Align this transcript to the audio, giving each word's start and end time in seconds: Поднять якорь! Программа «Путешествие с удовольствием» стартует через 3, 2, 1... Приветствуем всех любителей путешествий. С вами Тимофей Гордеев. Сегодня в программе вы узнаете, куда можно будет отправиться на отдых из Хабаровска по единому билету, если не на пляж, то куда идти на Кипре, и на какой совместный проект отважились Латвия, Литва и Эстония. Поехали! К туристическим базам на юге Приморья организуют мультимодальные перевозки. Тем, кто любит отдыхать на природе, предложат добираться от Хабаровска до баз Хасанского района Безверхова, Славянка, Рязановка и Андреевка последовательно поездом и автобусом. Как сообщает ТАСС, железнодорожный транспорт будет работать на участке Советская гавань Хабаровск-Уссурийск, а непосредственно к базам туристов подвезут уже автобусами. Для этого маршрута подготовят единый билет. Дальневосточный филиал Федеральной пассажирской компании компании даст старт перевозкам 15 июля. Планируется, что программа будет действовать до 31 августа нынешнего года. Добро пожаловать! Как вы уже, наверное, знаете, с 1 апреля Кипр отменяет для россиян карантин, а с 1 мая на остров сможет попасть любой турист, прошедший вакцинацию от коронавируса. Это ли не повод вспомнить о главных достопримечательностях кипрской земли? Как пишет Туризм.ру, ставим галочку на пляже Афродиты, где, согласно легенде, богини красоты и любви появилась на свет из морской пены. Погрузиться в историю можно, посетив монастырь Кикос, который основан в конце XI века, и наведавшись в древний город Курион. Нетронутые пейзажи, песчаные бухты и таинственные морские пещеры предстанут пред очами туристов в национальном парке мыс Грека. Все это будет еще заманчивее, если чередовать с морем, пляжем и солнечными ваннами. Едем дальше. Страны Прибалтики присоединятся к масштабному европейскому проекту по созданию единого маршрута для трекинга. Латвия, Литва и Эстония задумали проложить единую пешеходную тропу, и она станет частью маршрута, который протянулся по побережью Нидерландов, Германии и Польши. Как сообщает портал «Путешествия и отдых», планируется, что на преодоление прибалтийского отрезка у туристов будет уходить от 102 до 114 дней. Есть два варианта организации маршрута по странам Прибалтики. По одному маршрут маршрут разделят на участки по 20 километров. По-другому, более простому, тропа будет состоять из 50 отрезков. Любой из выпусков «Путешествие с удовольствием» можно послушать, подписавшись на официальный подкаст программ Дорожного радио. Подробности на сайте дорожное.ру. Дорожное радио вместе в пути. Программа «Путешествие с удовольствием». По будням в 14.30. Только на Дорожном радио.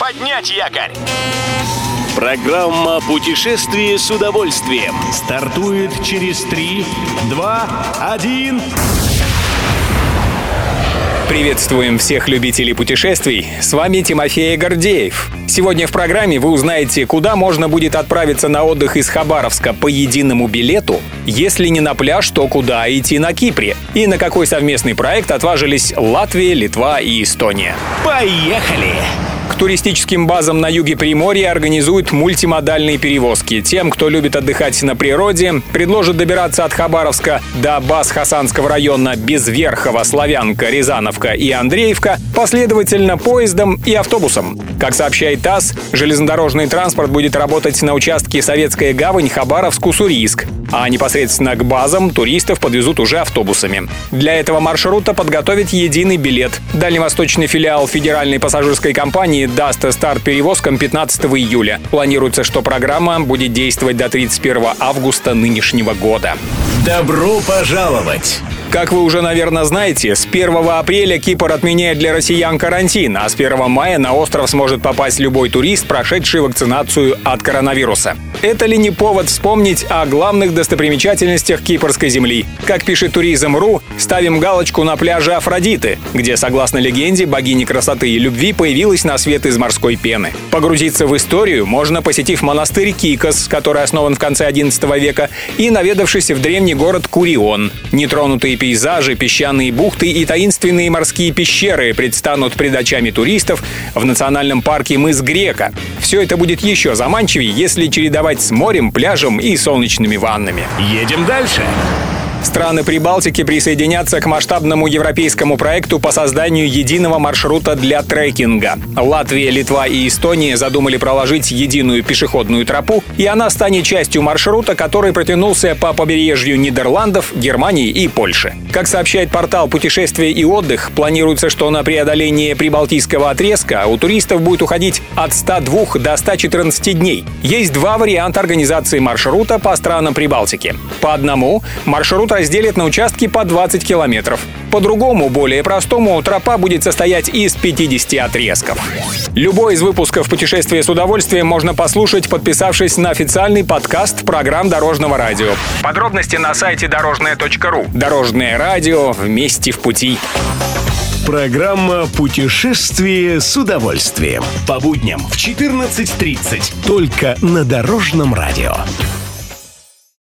Поднять 0.00 0.50
якорь! 0.50 0.92
Программа 2.16 3.02
«Путешествие 3.02 3.98
с 3.98 4.10
удовольствием» 4.10 4.94
стартует 5.12 5.90
через 6.02 6.42
3, 6.44 6.86
2, 7.28 7.68
1... 8.14 8.62
Приветствуем 11.28 11.98
всех 11.98 12.28
любителей 12.28 12.72
путешествий. 12.72 13.46
С 13.60 13.74
вами 13.74 14.00
Тимофей 14.00 14.56
Гордеев. 14.56 15.30
Сегодня 15.46 15.86
в 15.86 15.92
программе 15.92 16.40
вы 16.40 16.48
узнаете, 16.48 17.04
куда 17.04 17.36
можно 17.36 17.68
будет 17.68 17.94
отправиться 17.94 18.48
на 18.48 18.64
отдых 18.64 18.96
из 18.96 19.08
Хабаровска 19.10 19.74
по 19.74 19.86
единому 19.86 20.48
билету, 20.48 20.98
если 21.26 21.68
не 21.68 21.80
на 21.80 21.94
пляж, 21.94 22.30
то 22.30 22.48
куда 22.48 22.90
идти 22.90 23.18
на 23.18 23.34
Кипре, 23.34 23.76
и 23.92 24.06
на 24.06 24.16
какой 24.16 24.46
совместный 24.46 24.94
проект 24.94 25.30
отважились 25.30 25.92
Латвия, 25.94 26.54
Литва 26.54 27.00
и 27.00 27.22
Эстония. 27.22 27.76
Поехали! 28.02 28.94
К 29.50 29.56
туристическим 29.56 30.28
базам 30.28 30.60
на 30.60 30.68
юге 30.68 30.96
Приморья 30.96 31.50
организуют 31.50 32.12
мультимодальные 32.12 32.98
перевозки. 32.98 33.60
Тем, 33.60 33.90
кто 33.90 34.08
любит 34.08 34.36
отдыхать 34.36 34.80
на 34.82 34.94
природе, 34.94 35.60
предложат 35.72 36.16
добираться 36.16 36.64
от 36.64 36.72
Хабаровска 36.72 37.42
до 37.56 37.80
баз 37.80 38.12
Хасанского 38.12 38.68
района 38.68 39.16
Безверхова, 39.16 40.04
Славянка, 40.04 40.70
Рязановка 40.70 41.32
и 41.32 41.50
Андреевка 41.50 42.18
последовательно 42.34 43.18
поездом 43.18 43.74
и 43.84 43.92
автобусом. 43.92 44.58
Как 44.78 44.94
сообщает 44.94 45.42
ТАСС, 45.42 45.74
железнодорожный 45.92 46.68
транспорт 46.68 47.10
будет 47.10 47.34
работать 47.34 47.82
на 47.82 47.92
участке 47.92 48.40
Советская 48.40 48.94
гавань 48.94 49.28
Хабаровск-Уссурийск, 49.28 50.46
а 50.72 50.88
непосредственно 50.88 51.56
к 51.56 51.64
базам 51.64 52.10
туристов 52.10 52.60
подвезут 52.60 53.00
уже 53.00 53.18
автобусами. 53.18 53.88
Для 54.12 54.36
этого 54.36 54.60
маршрута 54.60 55.12
подготовят 55.12 55.70
единый 55.70 56.16
билет. 56.16 56.60
Дальневосточный 56.72 57.48
филиал 57.48 57.88
Федеральной 57.88 58.38
пассажирской 58.38 58.94
компании 58.94 59.39
компании 59.40 59.46
даст 59.46 59.92
старт 59.92 60.22
перевозкам 60.22 60.78
15 60.78 61.24
июля. 61.26 61.80
Планируется, 61.90 62.44
что 62.44 62.62
программа 62.62 63.20
будет 63.20 63.52
действовать 63.52 63.96
до 63.96 64.08
31 64.08 64.64
августа 64.78 65.34
нынешнего 65.34 65.94
года. 65.94 66.34
Добро 66.84 67.40
пожаловать! 67.40 68.40
Как 68.70 68.92
вы 68.92 69.02
уже, 69.02 69.20
наверное, 69.20 69.64
знаете, 69.64 70.14
с 70.14 70.26
1 70.26 70.56
апреля 70.68 71.18
Кипр 71.18 71.50
отменяет 71.50 71.98
для 71.98 72.12
россиян 72.12 72.58
карантин, 72.58 73.16
а 73.16 73.28
с 73.28 73.34
1 73.34 73.70
мая 73.70 73.98
на 73.98 74.12
остров 74.12 74.48
сможет 74.48 74.82
попасть 74.82 75.18
любой 75.18 75.50
турист, 75.50 75.86
прошедший 75.86 76.40
вакцинацию 76.40 77.16
от 77.24 77.42
коронавируса. 77.42 78.16
Это 78.42 78.64
ли 78.64 78.78
не 78.78 78.90
повод 78.90 79.28
вспомнить 79.28 79.84
о 79.90 80.06
главных 80.06 80.54
достопримечательностях 80.54 81.60
кипрской 81.60 82.08
земли? 82.08 82.46
Как 82.64 82.86
пишет 82.86 83.12
Туризм.ру, 83.12 83.82
ставим 83.98 84.38
галочку 84.38 84.82
на 84.82 84.96
пляже 84.96 85.34
Афродиты, 85.34 85.98
где, 86.14 86.38
согласно 86.38 86.78
легенде, 86.78 87.26
богини 87.26 87.66
красоты 87.66 88.08
и 88.08 88.18
любви 88.18 88.54
появилась 88.54 89.04
на 89.04 89.18
свет 89.18 89.44
из 89.44 89.58
морской 89.58 89.96
пены. 89.96 90.32
Погрузиться 90.50 91.06
в 91.06 91.14
историю 91.14 91.66
можно, 91.66 92.00
посетив 92.00 92.40
монастырь 92.40 92.92
Кикос, 92.92 93.46
который 93.46 93.82
основан 93.82 94.14
в 94.14 94.18
конце 94.18 94.50
XI 94.50 94.98
века, 94.98 95.28
и 95.58 95.68
наведавшись 95.68 96.30
в 96.30 96.40
древний 96.40 96.74
город 96.74 97.08
Курион. 97.08 97.70
Нетронутые 97.92 98.56
пейзажи, 98.56 99.16
песчаные 99.16 99.70
бухты 99.70 100.10
и 100.10 100.24
таинственные 100.24 100.88
морские 100.88 101.32
пещеры 101.32 101.92
предстанут 101.92 102.54
пред 102.54 102.74
очами 102.74 103.10
туристов 103.10 103.62
в 103.94 104.02
национальном 104.06 104.62
парке 104.62 104.96
мыс 104.96 105.20
Грека. 105.20 105.74
Все 105.98 106.22
это 106.22 106.38
будет 106.38 106.62
еще 106.62 106.94
заманчивее, 106.94 107.50
если 107.50 107.88
чередовать 107.88 108.29
с 108.38 108.50
морем, 108.50 108.92
пляжем 108.92 109.40
и 109.40 109.56
солнечными 109.56 110.16
ваннами. 110.16 110.68
Едем 110.78 111.24
дальше. 111.24 111.62
Страны 112.42 112.84
Прибалтики 112.84 113.44
присоединятся 113.44 114.20
к 114.20 114.26
масштабному 114.26 114.86
европейскому 114.86 115.56
проекту 115.58 116.00
по 116.00 116.10
созданию 116.10 116.68
единого 116.68 117.18
маршрута 117.18 117.76
для 117.76 118.02
трекинга. 118.02 118.78
Латвия, 118.96 119.50
Литва 119.50 119.86
и 119.86 120.08
Эстония 120.08 120.56
задумали 120.56 120.96
проложить 120.96 121.50
единую 121.50 122.02
пешеходную 122.02 122.64
тропу, 122.64 123.04
и 123.18 123.26
она 123.26 123.50
станет 123.50 123.84
частью 123.84 124.22
маршрута, 124.22 124.74
который 124.74 125.12
протянулся 125.12 125.76
по 125.78 125.92
побережью 125.92 126.58
Нидерландов, 126.58 127.32
Германии 127.34 127.88
и 127.88 128.08
Польши. 128.08 128.54
Как 128.72 128.86
сообщает 128.86 129.30
портал 129.30 129.68
«Путешествия 129.68 130.32
и 130.32 130.44
отдых», 130.44 130.92
планируется, 130.94 131.50
что 131.50 131.68
на 131.70 131.84
преодоление 131.84 132.56
прибалтийского 132.56 133.30
отрезка 133.30 133.86
у 133.86 133.98
туристов 133.98 134.40
будет 134.40 134.62
уходить 134.62 135.02
от 135.14 135.34
102 135.34 135.98
до 136.00 136.16
114 136.16 136.98
дней. 136.98 137.24
Есть 137.42 137.72
два 137.72 137.98
варианта 137.98 138.40
организации 138.40 138.98
маршрута 138.98 139.58
по 139.58 139.76
странам 139.76 140.14
Прибалтики. 140.14 140.74
По 141.00 141.14
одному 141.14 141.62
маршрут 141.84 142.29
маршрут 142.30 142.40
разделят 142.40 142.76
на 142.76 142.84
участки 142.84 143.26
по 143.26 143.44
20 143.44 143.84
километров. 143.84 144.40
По-другому, 144.70 145.28
более 145.28 145.62
простому, 145.62 146.22
тропа 146.22 146.58
будет 146.58 146.82
состоять 146.82 147.28
из 147.28 147.54
50 147.54 148.14
отрезков. 148.14 148.78
Любой 149.34 149.74
из 149.74 149.82
выпусков 149.82 150.28
«Путешествие 150.28 150.82
с 150.82 150.88
удовольствием» 150.88 151.46
можно 151.46 151.74
послушать, 151.74 152.28
подписавшись 152.28 152.96
на 152.96 153.10
официальный 153.10 153.64
подкаст 153.64 154.24
программ 154.24 154.68
Дорожного 154.68 155.18
радио. 155.18 155.52
Подробности 155.82 156.36
на 156.36 156.54
сайте 156.54 156.88
дорожное.ру. 156.88 157.86
Дорожное 157.92 158.58
радио 158.58 159.12
вместе 159.12 159.72
в 159.72 159.80
пути. 159.80 160.18
Программа 161.26 162.06
«Путешествие 162.06 163.40
с 163.40 163.56
удовольствием». 163.56 164.42
По 164.66 164.80
будням 164.80 165.20
в 165.20 165.36
14.30. 165.36 166.86
Только 166.86 167.36
на 167.42 167.64
Дорожном 167.64 168.34
радио. 168.34 168.74